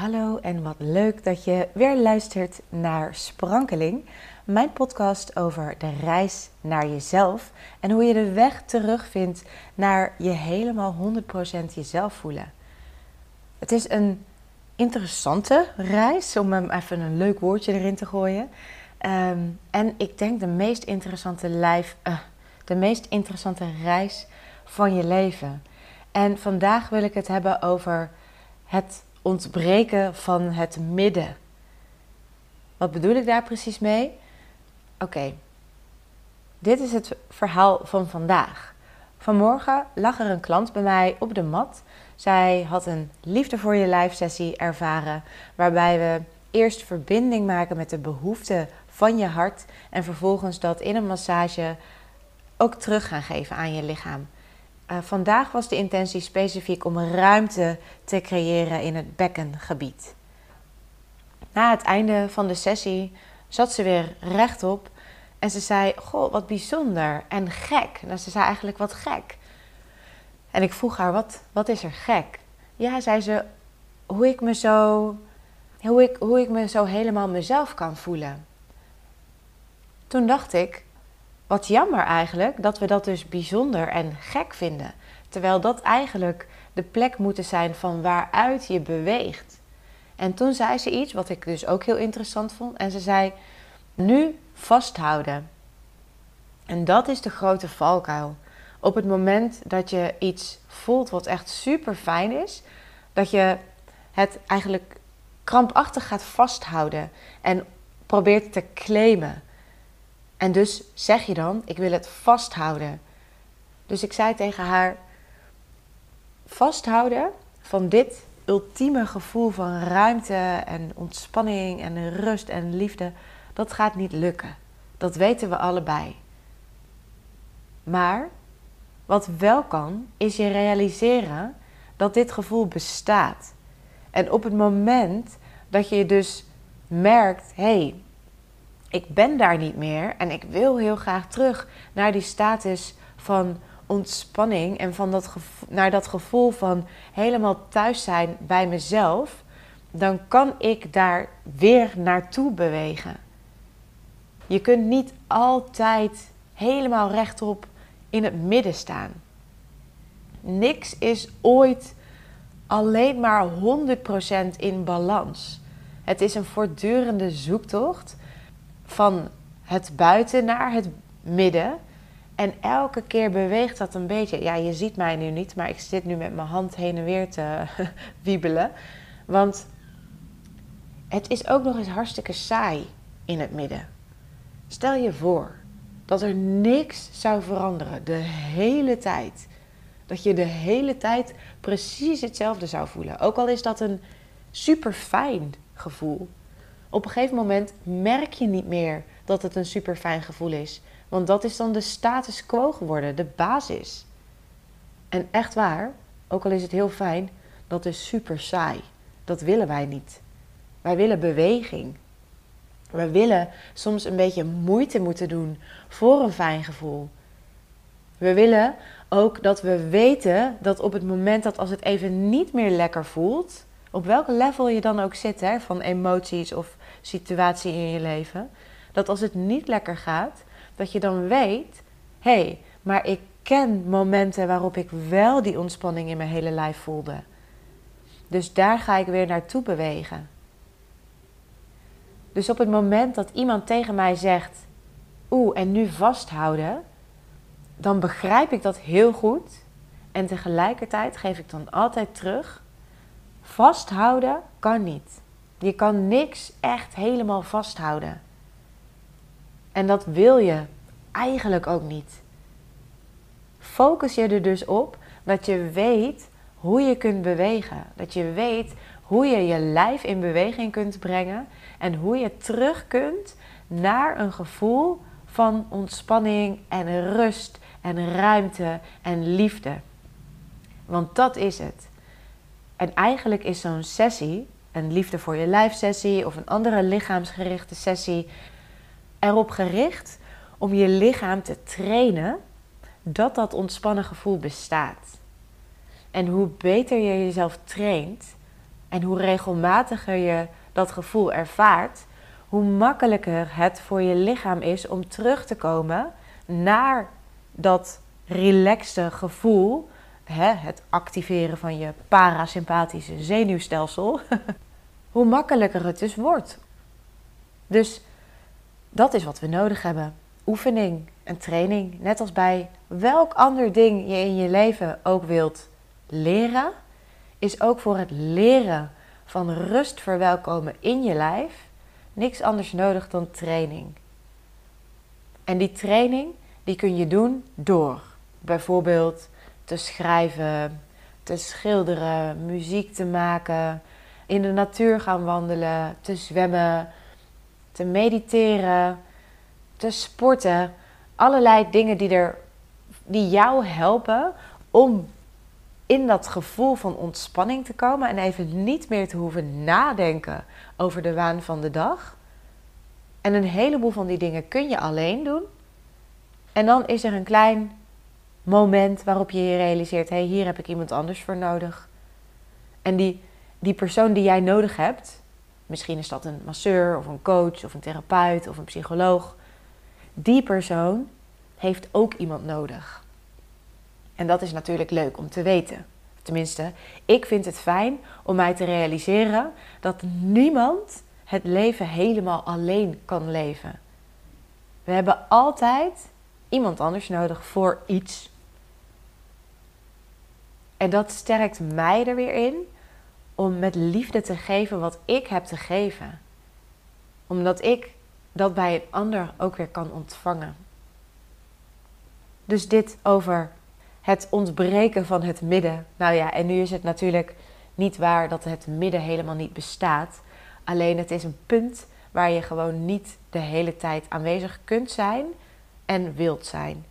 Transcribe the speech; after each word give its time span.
Hallo 0.00 0.38
en 0.38 0.62
wat 0.62 0.76
leuk 0.78 1.24
dat 1.24 1.44
je 1.44 1.68
weer 1.72 1.96
luistert 1.96 2.60
naar 2.68 3.14
Sprankeling, 3.14 4.04
mijn 4.44 4.72
podcast 4.72 5.36
over 5.36 5.74
de 5.78 5.90
reis 6.02 6.50
naar 6.60 6.86
jezelf 6.86 7.52
en 7.80 7.90
hoe 7.90 8.04
je 8.04 8.14
de 8.14 8.32
weg 8.32 8.62
terugvindt 8.62 9.44
naar 9.74 10.14
je 10.18 10.28
helemaal 10.28 11.12
100% 11.70 11.74
jezelf 11.74 12.14
voelen. 12.14 12.52
Het 13.58 13.72
is 13.72 13.90
een 13.90 14.24
interessante 14.76 15.66
reis, 15.76 16.36
om 16.36 16.52
hem 16.52 16.70
even 16.70 17.00
een 17.00 17.16
leuk 17.16 17.40
woordje 17.40 17.72
erin 17.72 17.96
te 17.96 18.06
gooien. 18.06 18.48
Ehm, 18.98 19.38
en 19.70 19.94
ik 19.96 20.18
denk 20.18 20.40
de 20.40 20.46
meest 20.46 20.82
interessante 20.82 21.48
lijf, 21.48 21.96
uh, 22.08 22.18
de 22.64 22.74
meest 22.74 23.06
interessante 23.08 23.66
reis 23.82 24.26
van 24.64 24.94
je 24.94 25.04
leven. 25.04 25.62
En 26.12 26.38
vandaag 26.38 26.88
wil 26.88 27.02
ik 27.02 27.14
het 27.14 27.28
hebben 27.28 27.62
over 27.62 28.10
het 28.64 29.02
ontbreken 29.22 30.14
van 30.14 30.42
het 30.42 30.78
midden. 30.78 31.36
Wat 32.76 32.90
bedoel 32.90 33.14
ik 33.14 33.26
daar 33.26 33.42
precies 33.42 33.78
mee? 33.78 34.12
Oké, 34.98 35.34
dit 36.58 36.80
is 36.80 36.92
het 36.92 37.16
verhaal 37.28 37.80
van 37.82 38.08
vandaag. 38.08 38.74
Vanmorgen 39.18 39.86
lag 39.94 40.20
er 40.20 40.30
een 40.30 40.40
klant 40.40 40.72
bij 40.72 40.82
mij 40.82 41.16
op 41.18 41.34
de 41.34 41.42
mat. 41.42 41.82
Zij 42.14 42.66
had 42.68 42.86
een 42.86 43.10
liefde 43.20 43.58
voor 43.58 43.74
je 43.74 43.86
lijf 43.86 44.14
sessie 44.14 44.56
ervaren, 44.56 45.22
waarbij 45.54 45.98
we 45.98 46.22
eerst 46.50 46.82
verbinding 46.84 47.46
maken 47.46 47.76
met 47.76 47.90
de 47.90 47.98
behoeften 47.98 48.68
van 48.86 49.18
je 49.18 49.26
hart 49.26 49.64
en 49.90 50.04
vervolgens 50.04 50.60
dat 50.60 50.80
in 50.80 50.96
een 50.96 51.06
massage 51.06 51.76
ook 52.56 52.74
terug 52.74 53.08
gaan 53.08 53.22
geven 53.22 53.56
aan 53.56 53.74
je 53.74 53.82
lichaam. 53.82 54.28
Uh, 54.90 54.98
vandaag 54.98 55.52
was 55.52 55.68
de 55.68 55.76
intentie 55.76 56.20
specifiek 56.20 56.84
om 56.84 56.98
ruimte 56.98 57.78
te 58.04 58.20
creëren 58.20 58.82
in 58.82 58.96
het 58.96 59.16
bekkengebied. 59.16 60.14
Na 61.52 61.70
het 61.70 61.82
einde 61.82 62.28
van 62.28 62.46
de 62.46 62.54
sessie 62.54 63.12
zat 63.48 63.72
ze 63.72 63.82
weer 63.82 64.16
rechtop 64.20 64.90
en 65.38 65.50
ze 65.50 65.60
zei: 65.60 65.92
Goh, 65.96 66.32
wat 66.32 66.46
bijzonder 66.46 67.24
en 67.28 67.50
gek. 67.50 68.02
Nou, 68.06 68.16
ze 68.16 68.30
zei 68.30 68.44
eigenlijk 68.44 68.78
wat 68.78 68.92
gek. 68.92 69.38
En 70.50 70.62
ik 70.62 70.72
vroeg 70.72 70.96
haar: 70.96 71.12
Wat, 71.12 71.42
wat 71.52 71.68
is 71.68 71.82
er 71.84 71.92
gek? 71.92 72.38
Ja, 72.76 73.00
zei 73.00 73.20
ze: 73.20 73.44
Hoe 74.06 74.28
ik 74.28 74.40
me 74.40 74.54
zo. 74.54 75.16
Hoe 75.80 76.02
ik, 76.02 76.16
hoe 76.18 76.40
ik 76.40 76.48
me 76.48 76.68
zo 76.68 76.84
helemaal 76.84 77.28
mezelf 77.28 77.74
kan 77.74 77.96
voelen. 77.96 78.46
Toen 80.06 80.26
dacht 80.26 80.52
ik, 80.52 80.84
wat 81.50 81.66
jammer 81.66 82.00
eigenlijk 82.00 82.62
dat 82.62 82.78
we 82.78 82.86
dat 82.86 83.04
dus 83.04 83.28
bijzonder 83.28 83.88
en 83.88 84.16
gek 84.20 84.54
vinden. 84.54 84.94
Terwijl 85.28 85.60
dat 85.60 85.80
eigenlijk 85.80 86.46
de 86.72 86.82
plek 86.82 87.18
moet 87.18 87.38
zijn 87.42 87.74
van 87.74 88.02
waaruit 88.02 88.66
je 88.66 88.80
beweegt. 88.80 89.60
En 90.16 90.34
toen 90.34 90.54
zei 90.54 90.78
ze 90.78 90.90
iets 90.90 91.12
wat 91.12 91.28
ik 91.28 91.44
dus 91.44 91.66
ook 91.66 91.84
heel 91.84 91.96
interessant 91.96 92.52
vond. 92.52 92.76
En 92.76 92.90
ze 92.90 93.00
zei: 93.00 93.32
Nu 93.94 94.38
vasthouden. 94.54 95.50
En 96.66 96.84
dat 96.84 97.08
is 97.08 97.20
de 97.20 97.30
grote 97.30 97.68
valkuil. 97.68 98.36
Op 98.80 98.94
het 98.94 99.06
moment 99.06 99.60
dat 99.64 99.90
je 99.90 100.14
iets 100.18 100.58
voelt 100.66 101.10
wat 101.10 101.26
echt 101.26 101.48
super 101.48 101.94
fijn 101.94 102.32
is, 102.32 102.62
dat 103.12 103.30
je 103.30 103.56
het 104.10 104.38
eigenlijk 104.46 104.96
krampachtig 105.44 106.08
gaat 106.08 106.22
vasthouden 106.22 107.10
en 107.40 107.66
probeert 108.06 108.52
te 108.52 108.64
claimen. 108.74 109.42
En 110.40 110.52
dus 110.52 110.82
zeg 110.94 111.26
je 111.26 111.34
dan, 111.34 111.62
ik 111.64 111.76
wil 111.76 111.92
het 111.92 112.08
vasthouden. 112.08 113.00
Dus 113.86 114.02
ik 114.02 114.12
zei 114.12 114.34
tegen 114.34 114.64
haar, 114.64 114.96
vasthouden 116.46 117.30
van 117.60 117.88
dit 117.88 118.24
ultieme 118.44 119.06
gevoel 119.06 119.50
van 119.50 119.80
ruimte 119.80 120.62
en 120.66 120.90
ontspanning 120.94 121.80
en 121.80 122.10
rust 122.10 122.48
en 122.48 122.76
liefde, 122.76 123.12
dat 123.52 123.72
gaat 123.72 123.94
niet 123.94 124.12
lukken. 124.12 124.56
Dat 124.98 125.16
weten 125.16 125.48
we 125.48 125.56
allebei. 125.56 126.16
Maar 127.82 128.28
wat 129.06 129.26
wel 129.38 129.62
kan, 129.62 130.06
is 130.16 130.36
je 130.36 130.48
realiseren 130.48 131.56
dat 131.96 132.14
dit 132.14 132.32
gevoel 132.32 132.66
bestaat. 132.66 133.54
En 134.10 134.32
op 134.32 134.42
het 134.42 134.54
moment 134.54 135.38
dat 135.68 135.88
je 135.88 136.06
dus 136.06 136.44
merkt, 136.86 137.52
hé, 137.54 137.62
hey, 137.62 137.94
ik 138.90 139.14
ben 139.14 139.36
daar 139.36 139.58
niet 139.58 139.76
meer 139.76 140.14
en 140.18 140.30
ik 140.30 140.42
wil 140.42 140.78
heel 140.78 140.96
graag 140.96 141.28
terug 141.28 141.68
naar 141.92 142.12
die 142.12 142.20
status 142.20 142.94
van 143.16 143.56
ontspanning 143.86 144.78
en 144.78 144.94
van 144.94 145.10
dat 145.10 145.34
naar 145.68 145.90
dat 145.90 146.06
gevoel 146.06 146.50
van 146.50 146.86
helemaal 147.12 147.68
thuis 147.68 148.04
zijn 148.04 148.36
bij 148.38 148.66
mezelf, 148.66 149.44
dan 149.90 150.20
kan 150.28 150.54
ik 150.58 150.92
daar 150.92 151.28
weer 151.56 151.92
naartoe 151.96 152.52
bewegen. 152.52 153.16
Je 154.46 154.60
kunt 154.60 154.84
niet 154.84 155.12
altijd 155.26 156.30
helemaal 156.54 157.10
rechtop 157.10 157.66
in 158.10 158.24
het 158.24 158.42
midden 158.42 158.74
staan. 158.74 159.12
Niks 160.40 160.98
is 160.98 161.28
ooit 161.40 161.94
alleen 162.66 163.20
maar 163.20 163.48
100% 164.54 164.56
in 164.56 164.84
balans. 164.84 165.60
Het 166.04 166.20
is 166.20 166.34
een 166.34 166.44
voortdurende 166.44 167.30
zoektocht 167.30 168.16
van 168.90 169.28
het 169.62 169.92
buiten 169.96 170.44
naar 170.44 170.72
het 170.72 170.88
midden. 171.20 171.78
En 172.34 172.52
elke 172.60 173.02
keer 173.02 173.30
beweegt 173.30 173.78
dat 173.78 173.94
een 173.94 174.06
beetje. 174.06 174.42
Ja, 174.42 174.54
je 174.54 174.72
ziet 174.72 174.96
mij 174.96 175.16
nu 175.16 175.30
niet, 175.30 175.54
maar 175.54 175.68
ik 175.68 175.80
zit 175.80 176.04
nu 176.04 176.16
met 176.16 176.34
mijn 176.34 176.48
hand 176.48 176.76
heen 176.76 176.96
en 176.96 177.04
weer 177.04 177.30
te 177.30 177.64
wiebelen. 178.22 178.70
Want 179.24 179.66
het 181.08 181.30
is 181.30 181.48
ook 181.48 181.64
nog 181.64 181.76
eens 181.76 181.88
hartstikke 181.88 182.32
saai 182.32 182.86
in 183.24 183.40
het 183.40 183.52
midden. 183.52 183.88
Stel 184.68 184.94
je 184.94 185.12
voor 185.12 185.54
dat 186.04 186.22
er 186.22 186.34
niks 186.34 187.08
zou 187.12 187.42
veranderen 187.42 188.04
de 188.04 188.22
hele 188.52 188.98
tijd. 188.98 189.48
Dat 190.06 190.22
je 190.22 190.34
de 190.34 190.42
hele 190.42 190.96
tijd 190.96 191.34
precies 191.60 192.20
hetzelfde 192.20 192.66
zou 192.66 192.88
voelen. 192.88 193.18
Ook 193.18 193.36
al 193.36 193.48
is 193.48 193.62
dat 193.62 193.80
een 193.80 194.00
super 194.50 194.92
fijn 194.92 195.54
gevoel. 195.74 196.28
Op 196.90 197.04
een 197.04 197.10
gegeven 197.10 197.36
moment 197.36 197.72
merk 197.82 198.32
je 198.32 198.46
niet 198.46 198.66
meer 198.66 199.02
dat 199.24 199.42
het 199.42 199.56
een 199.56 199.66
super 199.66 199.96
fijn 199.96 200.22
gevoel 200.22 200.52
is. 200.52 200.80
Want 201.08 201.26
dat 201.26 201.44
is 201.44 201.56
dan 201.56 201.72
de 201.72 201.80
status 201.80 202.46
quo 202.46 202.72
geworden, 202.72 203.16
de 203.16 203.26
basis. 203.36 204.04
En 205.08 205.28
echt 205.30 205.54
waar, 205.54 205.92
ook 206.28 206.44
al 206.44 206.50
is 206.50 206.62
het 206.62 206.70
heel 206.70 206.88
fijn, 206.88 207.30
dat 207.66 207.86
is 207.86 208.06
super 208.06 208.40
saai. 208.40 208.80
Dat 209.24 209.40
willen 209.40 209.66
wij 209.66 209.86
niet. 209.86 210.20
Wij 210.80 210.96
willen 210.96 211.20
beweging. 211.20 211.94
We 212.90 213.10
willen 213.10 213.48
soms 213.74 214.04
een 214.04 214.16
beetje 214.16 214.44
moeite 214.44 215.00
moeten 215.00 215.28
doen 215.28 215.58
voor 215.88 216.20
een 216.20 216.32
fijn 216.32 216.64
gevoel. 216.64 217.08
We 218.18 218.34
willen 218.34 218.74
ook 219.08 219.42
dat 219.42 219.62
we 219.62 219.88
weten 219.88 220.56
dat 220.60 220.80
op 220.80 220.92
het 220.92 221.02
moment 221.02 221.42
dat 221.42 221.58
als 221.58 221.70
het 221.70 221.84
even 221.84 222.28
niet 222.28 222.52
meer 222.52 222.70
lekker 222.70 223.04
voelt, 223.04 223.64
op 223.90 224.04
welk 224.04 224.28
level 224.28 224.68
je 224.68 224.80
dan 224.80 225.00
ook 225.00 225.14
zit, 225.14 225.40
hè, 225.40 225.60
van 225.60 225.80
emoties 225.80 226.52
of 226.52 226.76
situatie 227.00 227.72
in 227.72 227.90
je 227.90 228.00
leven, 228.00 228.50
dat 228.92 229.08
als 229.08 229.20
het 229.20 229.34
niet 229.34 229.68
lekker 229.68 229.96
gaat, 229.96 230.44
dat 230.76 230.92
je 230.92 231.00
dan 231.00 231.28
weet: 231.28 231.82
hé, 232.18 232.32
hey, 232.32 232.60
maar 232.82 233.06
ik 233.06 233.20
ken 233.42 233.88
momenten 233.88 234.46
waarop 234.46 234.76
ik 234.76 234.90
wel 235.08 235.42
die 235.42 235.58
ontspanning 235.58 236.08
in 236.08 236.16
mijn 236.16 236.28
hele 236.28 236.50
lijf 236.50 236.76
voelde. 236.76 237.22
Dus 238.28 238.52
daar 238.52 238.78
ga 238.78 238.96
ik 238.96 239.06
weer 239.06 239.26
naartoe 239.26 239.62
bewegen. 239.62 240.28
Dus 242.32 242.50
op 242.50 242.58
het 242.58 242.68
moment 242.68 243.14
dat 243.14 243.30
iemand 243.32 243.66
tegen 243.66 243.94
mij 243.94 244.14
zegt: 244.14 244.66
Oeh, 245.30 245.58
en 245.58 245.72
nu 245.72 245.86
vasthouden, 245.86 246.82
dan 247.76 248.00
begrijp 248.00 248.52
ik 248.52 248.62
dat 248.62 248.78
heel 248.78 249.12
goed. 249.12 249.64
En 250.12 250.26
tegelijkertijd 250.26 251.16
geef 251.16 251.38
ik 251.38 251.50
dan 251.50 251.70
altijd 251.70 252.14
terug: 252.14 252.62
vasthouden 253.40 254.42
kan 254.58 254.82
niet. 254.82 255.20
Je 255.60 255.72
kan 255.72 256.08
niks 256.08 256.52
echt 256.60 256.94
helemaal 256.94 257.42
vasthouden. 257.42 258.20
En 259.72 259.86
dat 259.86 260.04
wil 260.04 260.36
je 260.38 260.62
eigenlijk 261.12 261.66
ook 261.66 261.82
niet. 261.82 262.22
Focus 263.58 264.14
je 264.14 264.28
er 264.28 264.42
dus 264.42 264.64
op 264.64 264.98
dat 265.22 265.46
je 265.46 265.70
weet 265.70 266.28
hoe 266.54 266.80
je 266.80 266.96
kunt 266.96 267.22
bewegen. 267.22 267.84
Dat 267.94 268.12
je 268.12 268.32
weet 268.32 268.74
hoe 269.02 269.26
je 269.26 269.46
je 269.46 269.58
lijf 269.58 270.04
in 270.04 270.20
beweging 270.20 270.72
kunt 270.72 270.98
brengen 270.98 271.46
en 271.78 271.94
hoe 271.94 272.16
je 272.16 272.36
terug 272.36 272.84
kunt 272.88 273.36
naar 273.66 274.20
een 274.20 274.32
gevoel 274.32 275.00
van 275.24 275.66
ontspanning 275.68 276.58
en 276.68 277.12
rust 277.12 277.58
en 277.80 278.12
ruimte 278.14 278.80
en 279.02 279.34
liefde. 279.34 279.76
Want 280.86 281.14
dat 281.16 281.36
is 281.36 281.58
het. 281.58 281.88
En 282.76 282.94
eigenlijk 282.94 283.44
is 283.44 283.60
zo'n 283.60 283.82
sessie, 283.82 284.48
een 284.72 284.92
liefde 284.92 285.18
voor 285.18 285.36
je 285.36 285.46
lijf 285.46 285.72
sessie 285.72 286.26
of 286.26 286.36
een 286.36 286.46
andere 286.46 286.82
lichaamsgerichte 286.82 287.74
sessie, 287.74 288.28
erop 289.18 289.50
gericht 289.50 290.18
om 290.58 290.74
je 290.74 290.88
lichaam 290.88 291.42
te 291.42 291.62
trainen 291.62 292.38
dat 293.02 293.34
dat 293.34 293.54
ontspannen 293.54 294.04
gevoel 294.04 294.38
bestaat. 294.38 295.18
En 296.10 296.26
hoe 296.26 296.48
beter 296.58 296.98
je 296.98 297.24
jezelf 297.24 297.58
traint, 297.64 298.38
En 298.88 299.02
hoe 299.02 299.18
regelmatiger 299.18 300.14
je 300.14 300.46
dat 300.72 300.92
gevoel 300.92 301.32
ervaart, 301.32 302.04
hoe 302.48 302.64
makkelijker 302.64 303.56
het 303.56 303.80
voor 303.80 304.02
je 304.02 304.14
lichaam 304.14 304.60
is 304.60 304.88
om 304.88 305.08
terug 305.08 305.46
te 305.46 305.56
komen 305.56 306.12
naar 306.46 307.08
dat 307.52 308.00
relaxte 308.26 309.10
gevoel, 309.10 309.88
hè, 310.30 310.52
het 310.52 310.82
activeren 310.88 311.58
van 311.58 311.78
je 311.78 311.92
parasympathische 312.08 313.22
zenuwstelsel, 313.22 314.20
hoe 315.12 315.24
makkelijker 315.24 315.84
het 315.84 315.98
dus 315.98 316.14
wordt. 316.14 316.58
Dus 317.66 318.00
dat 318.90 319.14
is 319.14 319.24
wat 319.24 319.40
we 319.40 319.46
nodig 319.46 319.82
hebben. 319.82 320.14
Oefening 320.46 321.08
en 321.22 321.38
training, 321.38 322.00
net 322.00 322.20
als 322.20 322.32
bij 322.32 322.70
welk 322.86 323.32
ander 323.32 323.72
ding 323.72 324.08
je 324.08 324.16
in 324.16 324.36
je 324.36 324.48
leven 324.48 325.00
ook 325.02 325.24
wilt 325.24 325.68
leren, 326.06 326.72
is 327.38 327.60
ook 327.60 327.80
voor 327.80 327.96
het 327.96 328.10
leren 328.10 328.90
van 329.24 329.50
rust 329.50 330.00
verwelkomen 330.00 330.74
in 330.80 331.02
je 331.02 331.14
lijf 331.14 331.68
niks 332.12 332.42
anders 332.42 332.72
nodig 332.72 333.08
dan 333.08 333.30
training. 333.30 333.86
En 335.44 335.58
die 335.58 335.72
training 335.72 336.32
die 336.64 336.76
kun 336.76 336.96
je 336.96 337.06
doen 337.06 337.44
door 337.54 338.00
bijvoorbeeld 338.38 339.28
te 339.70 339.76
schrijven, 339.76 340.80
te 341.22 341.36
schilderen, 341.36 342.44
muziek 342.46 342.94
te 342.94 343.04
maken, 343.04 343.82
in 344.26 344.42
de 344.42 344.52
natuur 344.52 345.00
gaan 345.00 345.24
wandelen, 345.24 345.96
te 346.00 346.16
zwemmen, 346.16 346.88
te 347.72 347.84
mediteren, 347.84 348.98
te 349.76 349.90
sporten. 349.90 350.74
Allerlei 351.14 351.70
dingen 351.70 351.96
die, 351.96 352.08
er, 352.08 352.38
die 353.04 353.28
jou 353.28 353.66
helpen 353.66 354.32
om 354.70 355.08
in 355.86 356.06
dat 356.06 356.26
gevoel 356.26 356.74
van 356.74 356.96
ontspanning 356.96 357.64
te 357.64 357.74
komen 357.74 358.08
en 358.08 358.18
even 358.18 358.64
niet 358.64 358.88
meer 358.88 359.08
te 359.08 359.16
hoeven 359.16 359.64
nadenken 359.64 360.44
over 360.76 361.02
de 361.02 361.14
waan 361.14 361.42
van 361.42 361.60
de 361.60 361.70
dag. 361.70 362.16
En 363.20 363.34
een 363.34 363.44
heleboel 363.44 363.90
van 363.90 364.06
die 364.06 364.18
dingen 364.18 364.48
kun 364.48 364.68
je 364.68 364.78
alleen 364.78 365.24
doen. 365.24 365.42
En 366.52 366.66
dan 366.66 366.86
is 366.86 367.04
er 367.04 367.14
een 367.14 367.22
klein 367.22 367.79
moment 368.42 369.04
waarop 369.04 369.30
je 369.30 369.42
je 369.42 369.56
realiseert: 369.56 370.08
hé, 370.08 370.16
hey, 370.16 370.24
hier 370.24 370.44
heb 370.44 370.58
ik 370.58 370.68
iemand 370.68 370.92
anders 370.92 371.22
voor 371.22 371.36
nodig. 371.36 371.88
En 372.82 372.96
die, 372.96 373.22
die 373.58 373.74
persoon 373.74 374.12
die 374.12 374.22
jij 374.22 374.40
nodig 374.40 374.76
hebt, 374.76 375.22
misschien 375.66 375.98
is 375.98 376.08
dat 376.08 376.24
een 376.24 376.40
masseur 376.44 376.98
of 376.98 377.06
een 377.06 377.22
coach 377.22 377.64
of 377.64 377.74
een 377.74 377.80
therapeut 377.80 378.48
of 378.48 378.58
een 378.58 378.64
psycholoog, 378.64 379.36
die 380.14 380.42
persoon 380.42 381.08
heeft 381.56 381.88
ook 381.90 382.14
iemand 382.14 382.44
nodig. 382.44 383.04
En 384.14 384.26
dat 384.26 384.42
is 384.42 384.52
natuurlijk 384.52 384.90
leuk 384.90 385.18
om 385.18 385.30
te 385.30 385.42
weten. 385.42 385.86
Tenminste, 386.22 386.72
ik 387.04 387.26
vind 387.26 387.44
het 387.44 387.58
fijn 387.58 387.98
om 388.22 388.36
mij 388.36 388.54
te 388.54 388.64
realiseren 388.64 389.52
dat 389.80 390.02
niemand 390.20 391.02
het 391.24 391.44
leven 391.44 391.88
helemaal 391.88 392.42
alleen 392.42 393.00
kan 393.04 393.30
leven. 393.30 393.78
We 394.84 394.92
hebben 394.92 395.28
altijd 395.28 396.08
iemand 396.50 396.80
anders 396.80 397.08
nodig 397.08 397.46
voor 397.46 397.78
iets. 397.86 398.30
En 400.76 400.90
dat 400.90 401.10
sterkt 401.10 401.60
mij 401.60 402.06
er 402.06 402.14
weer 402.14 402.34
in 402.34 402.54
om 403.34 403.58
met 403.58 403.74
liefde 403.74 404.20
te 404.20 404.36
geven 404.36 404.80
wat 404.80 404.98
ik 405.04 405.26
heb 405.26 405.44
te 405.44 405.56
geven. 405.56 406.20
Omdat 407.26 407.64
ik 407.64 407.90
dat 408.32 408.54
bij 408.54 408.74
een 408.74 408.82
ander 408.90 409.32
ook 409.36 409.56
weer 409.56 409.68
kan 409.68 409.92
ontvangen. 409.92 410.56
Dus 412.44 412.68
dit 412.68 412.96
over 413.02 413.50
het 414.00 414.26
ontbreken 414.30 415.06
van 415.06 415.22
het 415.22 415.40
midden. 415.40 415.86
Nou 415.96 416.14
ja, 416.14 416.32
en 416.32 416.46
nu 416.46 416.60
is 416.60 416.70
het 416.70 416.82
natuurlijk 416.82 417.34
niet 417.74 417.96
waar 417.96 418.28
dat 418.28 418.44
het 418.44 418.66
midden 418.66 419.00
helemaal 419.00 419.34
niet 419.34 419.52
bestaat. 419.52 420.20
Alleen 420.64 420.98
het 420.98 421.10
is 421.10 421.24
een 421.24 421.36
punt 421.46 421.86
waar 422.10 422.30
je 422.30 422.42
gewoon 422.42 422.84
niet 422.84 423.18
de 423.30 423.38
hele 423.38 423.76
tijd 423.76 424.04
aanwezig 424.08 424.60
kunt 424.64 424.90
zijn 424.90 425.26
en 425.90 426.14
wilt 426.14 426.46
zijn. 426.46 426.84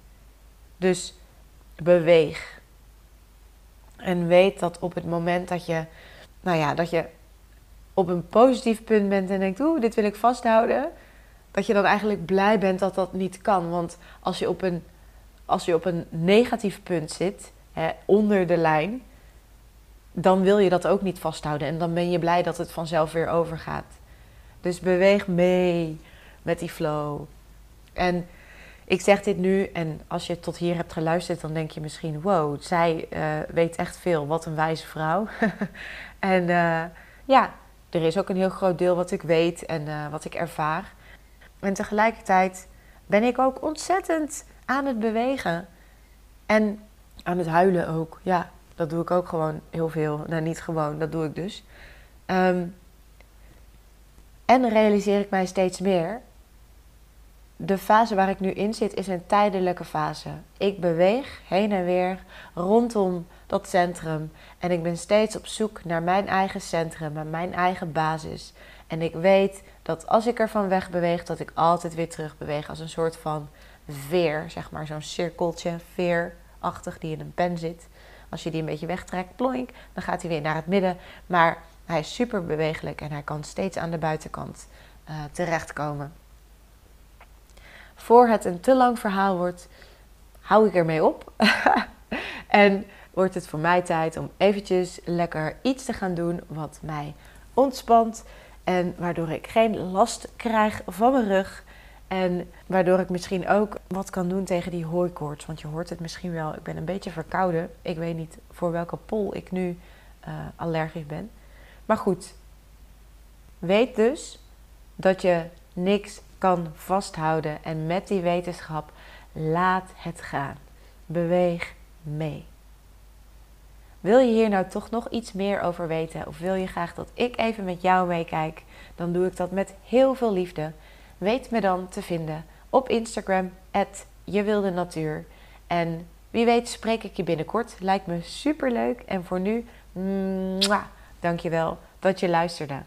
Dus 0.77 1.13
beweeg. 1.83 2.59
En 3.97 4.27
weet 4.27 4.59
dat 4.59 4.79
op 4.79 4.93
het 4.93 5.05
moment 5.05 5.47
dat 5.47 5.65
je, 5.65 5.85
nou 6.41 6.57
ja, 6.57 6.73
dat 6.73 6.89
je 6.89 7.05
op 7.93 8.07
een 8.07 8.27
positief 8.27 8.83
punt 8.83 9.09
bent 9.09 9.29
en 9.29 9.39
denkt, 9.39 9.59
oeh, 9.59 9.81
dit 9.81 9.95
wil 9.95 10.03
ik 10.03 10.15
vasthouden, 10.15 10.89
dat 11.51 11.65
je 11.65 11.73
dan 11.73 11.85
eigenlijk 11.85 12.25
blij 12.25 12.59
bent 12.59 12.79
dat 12.79 12.95
dat 12.95 13.13
niet 13.13 13.41
kan. 13.41 13.69
Want 13.69 13.97
als 14.19 14.39
je 14.39 14.49
op 14.49 14.61
een 14.61 14.83
als 15.45 15.65
je 15.65 15.75
op 15.75 15.85
een 15.85 16.05
negatief 16.09 16.83
punt 16.83 17.11
zit, 17.11 17.51
hè, 17.73 17.89
onder 18.05 18.47
de 18.47 18.57
lijn, 18.57 19.01
dan 20.11 20.41
wil 20.41 20.57
je 20.57 20.69
dat 20.69 20.87
ook 20.87 21.01
niet 21.01 21.19
vasthouden. 21.19 21.67
En 21.67 21.77
dan 21.77 21.93
ben 21.93 22.11
je 22.11 22.19
blij 22.19 22.43
dat 22.43 22.57
het 22.57 22.71
vanzelf 22.71 23.11
weer 23.11 23.27
overgaat. 23.27 23.99
Dus 24.61 24.79
beweeg 24.79 25.27
mee 25.27 25.99
met 26.41 26.59
die 26.59 26.69
flow. 26.69 27.21
En 27.93 28.27
ik 28.89 29.01
zeg 29.01 29.21
dit 29.21 29.37
nu, 29.37 29.63
en 29.63 30.01
als 30.07 30.27
je 30.27 30.39
tot 30.39 30.57
hier 30.57 30.75
hebt 30.75 30.93
geluisterd, 30.93 31.41
dan 31.41 31.53
denk 31.53 31.71
je 31.71 31.81
misschien: 31.81 32.21
wow, 32.21 32.61
zij 32.61 33.07
uh, 33.13 33.53
weet 33.53 33.75
echt 33.75 33.97
veel. 33.97 34.27
Wat 34.27 34.45
een 34.45 34.55
wijze 34.55 34.87
vrouw. 34.87 35.27
en 36.19 36.43
uh, 36.47 36.83
ja, 37.25 37.53
er 37.89 38.01
is 38.01 38.17
ook 38.17 38.29
een 38.29 38.35
heel 38.35 38.49
groot 38.49 38.77
deel 38.77 38.95
wat 38.95 39.11
ik 39.11 39.21
weet 39.21 39.65
en 39.65 39.81
uh, 39.81 40.07
wat 40.11 40.25
ik 40.25 40.35
ervaar. 40.35 40.93
En 41.59 41.73
tegelijkertijd 41.73 42.67
ben 43.05 43.23
ik 43.23 43.39
ook 43.39 43.63
ontzettend 43.63 44.45
aan 44.65 44.85
het 44.85 44.99
bewegen. 44.99 45.67
En 46.45 46.79
aan 47.23 47.37
het 47.37 47.47
huilen 47.47 47.87
ook. 47.87 48.19
Ja, 48.23 48.49
dat 48.75 48.89
doe 48.89 49.01
ik 49.01 49.11
ook 49.11 49.27
gewoon 49.27 49.61
heel 49.69 49.89
veel. 49.89 50.23
Nou, 50.27 50.41
niet 50.41 50.61
gewoon, 50.61 50.99
dat 50.99 51.11
doe 51.11 51.25
ik 51.25 51.35
dus. 51.35 51.63
Um, 52.25 52.75
en 54.45 54.69
realiseer 54.69 55.19
ik 55.19 55.29
mij 55.29 55.45
steeds 55.45 55.79
meer. 55.79 56.21
De 57.61 57.77
fase 57.77 58.15
waar 58.15 58.29
ik 58.29 58.39
nu 58.39 58.51
in 58.51 58.73
zit 58.73 58.93
is 58.93 59.07
een 59.07 59.25
tijdelijke 59.25 59.83
fase. 59.83 60.29
Ik 60.57 60.79
beweeg 60.79 61.41
heen 61.47 61.71
en 61.71 61.85
weer 61.85 62.23
rondom 62.53 63.27
dat 63.47 63.67
centrum. 63.67 64.31
En 64.57 64.71
ik 64.71 64.83
ben 64.83 64.97
steeds 64.97 65.35
op 65.35 65.47
zoek 65.47 65.83
naar 65.83 66.03
mijn 66.03 66.27
eigen 66.27 66.61
centrum, 66.61 67.13
naar 67.13 67.25
mijn 67.25 67.53
eigen 67.53 67.91
basis. 67.91 68.53
En 68.87 69.01
ik 69.01 69.13
weet 69.13 69.63
dat 69.81 70.07
als 70.07 70.27
ik 70.27 70.39
ervan 70.39 70.67
weg 70.67 70.89
beweeg, 70.89 71.23
dat 71.23 71.39
ik 71.39 71.51
altijd 71.53 71.95
weer 71.95 72.09
terug 72.09 72.37
beweeg 72.37 72.69
als 72.69 72.79
een 72.79 72.89
soort 72.89 73.17
van 73.17 73.49
veer, 73.87 74.45
zeg 74.47 74.71
maar, 74.71 74.87
zo'n 74.87 75.01
cirkeltje, 75.01 75.77
veerachtig 75.93 76.97
die 76.97 77.13
in 77.13 77.19
een 77.19 77.33
pen 77.33 77.57
zit. 77.57 77.87
Als 78.29 78.43
je 78.43 78.51
die 78.51 78.59
een 78.59 78.65
beetje 78.65 78.85
wegtrekt, 78.85 79.35
ploink, 79.35 79.69
dan 79.93 80.03
gaat 80.03 80.21
hij 80.21 80.31
weer 80.31 80.41
naar 80.41 80.55
het 80.55 80.67
midden. 80.67 80.97
Maar 81.25 81.57
hij 81.85 81.99
is 81.99 82.13
super 82.13 82.45
bewegelijk 82.45 83.01
en 83.01 83.11
hij 83.11 83.23
kan 83.23 83.43
steeds 83.43 83.77
aan 83.77 83.91
de 83.91 83.97
buitenkant 83.97 84.67
uh, 85.09 85.15
terechtkomen. 85.31 86.13
Voor 87.99 88.27
het 88.27 88.45
een 88.45 88.59
te 88.59 88.75
lang 88.75 88.99
verhaal 88.99 89.37
wordt, 89.37 89.67
hou 90.39 90.67
ik 90.67 90.75
ermee 90.75 91.05
op. 91.05 91.31
en 92.47 92.85
wordt 93.13 93.33
het 93.33 93.47
voor 93.47 93.59
mij 93.59 93.81
tijd 93.81 94.17
om 94.17 94.31
eventjes 94.37 94.99
lekker 95.05 95.55
iets 95.61 95.85
te 95.85 95.93
gaan 95.93 96.13
doen 96.13 96.41
wat 96.47 96.79
mij 96.81 97.13
ontspant. 97.53 98.23
En 98.63 98.95
waardoor 98.97 99.29
ik 99.29 99.47
geen 99.47 99.77
last 99.77 100.31
krijg 100.35 100.81
van 100.87 101.11
mijn 101.11 101.27
rug. 101.27 101.63
En 102.07 102.49
waardoor 102.65 102.99
ik 102.99 103.09
misschien 103.09 103.47
ook 103.47 103.75
wat 103.87 104.09
kan 104.09 104.29
doen 104.29 104.43
tegen 104.43 104.71
die 104.71 104.85
hooikoorts. 104.85 105.45
Want 105.45 105.61
je 105.61 105.67
hoort 105.67 105.89
het 105.89 105.99
misschien 105.99 106.31
wel, 106.31 106.53
ik 106.53 106.63
ben 106.63 106.77
een 106.77 106.85
beetje 106.85 107.11
verkouden. 107.11 107.69
Ik 107.81 107.97
weet 107.97 108.15
niet 108.15 108.37
voor 108.51 108.71
welke 108.71 108.97
pol 108.97 109.35
ik 109.35 109.51
nu 109.51 109.77
uh, 110.27 110.33
allergisch 110.55 111.05
ben. 111.05 111.29
Maar 111.85 111.97
goed, 111.97 112.33
weet 113.59 113.95
dus 113.95 114.39
dat 114.95 115.21
je 115.21 115.43
niks 115.73 116.21
kan 116.39 116.67
vasthouden. 116.73 117.63
En 117.63 117.87
met 117.87 118.07
die 118.07 118.21
wetenschap, 118.21 118.91
laat 119.31 119.89
het 119.95 120.21
gaan. 120.21 120.55
Beweeg 121.05 121.73
mee. 122.01 122.45
Wil 123.99 124.19
je 124.19 124.31
hier 124.31 124.49
nou 124.49 124.67
toch 124.67 124.89
nog 124.89 125.09
iets 125.09 125.33
meer 125.33 125.61
over 125.61 125.87
weten? 125.87 126.27
Of 126.27 126.37
wil 126.39 126.53
je 126.53 126.67
graag 126.67 126.93
dat 126.93 127.11
ik 127.13 127.37
even 127.37 127.63
met 127.63 127.81
jou 127.81 128.07
meekijk? 128.07 128.63
Dan 128.95 129.13
doe 129.13 129.25
ik 129.25 129.35
dat 129.35 129.51
met 129.51 129.73
heel 129.85 130.15
veel 130.15 130.33
liefde. 130.33 130.71
Weet 131.17 131.51
me 131.51 131.61
dan 131.61 131.87
te 131.87 132.01
vinden 132.01 132.45
op 132.69 132.89
Instagram, 132.89 133.51
je 134.23 134.43
wilde 134.43 134.71
natuur. 134.71 135.25
En 135.67 136.07
wie 136.29 136.45
weet 136.45 136.69
spreek 136.69 137.03
ik 137.03 137.15
je 137.15 137.23
binnenkort. 137.23 137.75
Lijkt 137.79 138.07
me 138.07 138.21
super 138.21 138.71
leuk. 138.71 139.01
En 139.01 139.23
voor 139.23 139.39
nu, 139.39 139.65
mwah, 139.91 140.83
dankjewel 141.19 141.77
dat 141.99 142.19
je 142.19 142.29
luisterde. 142.29 142.81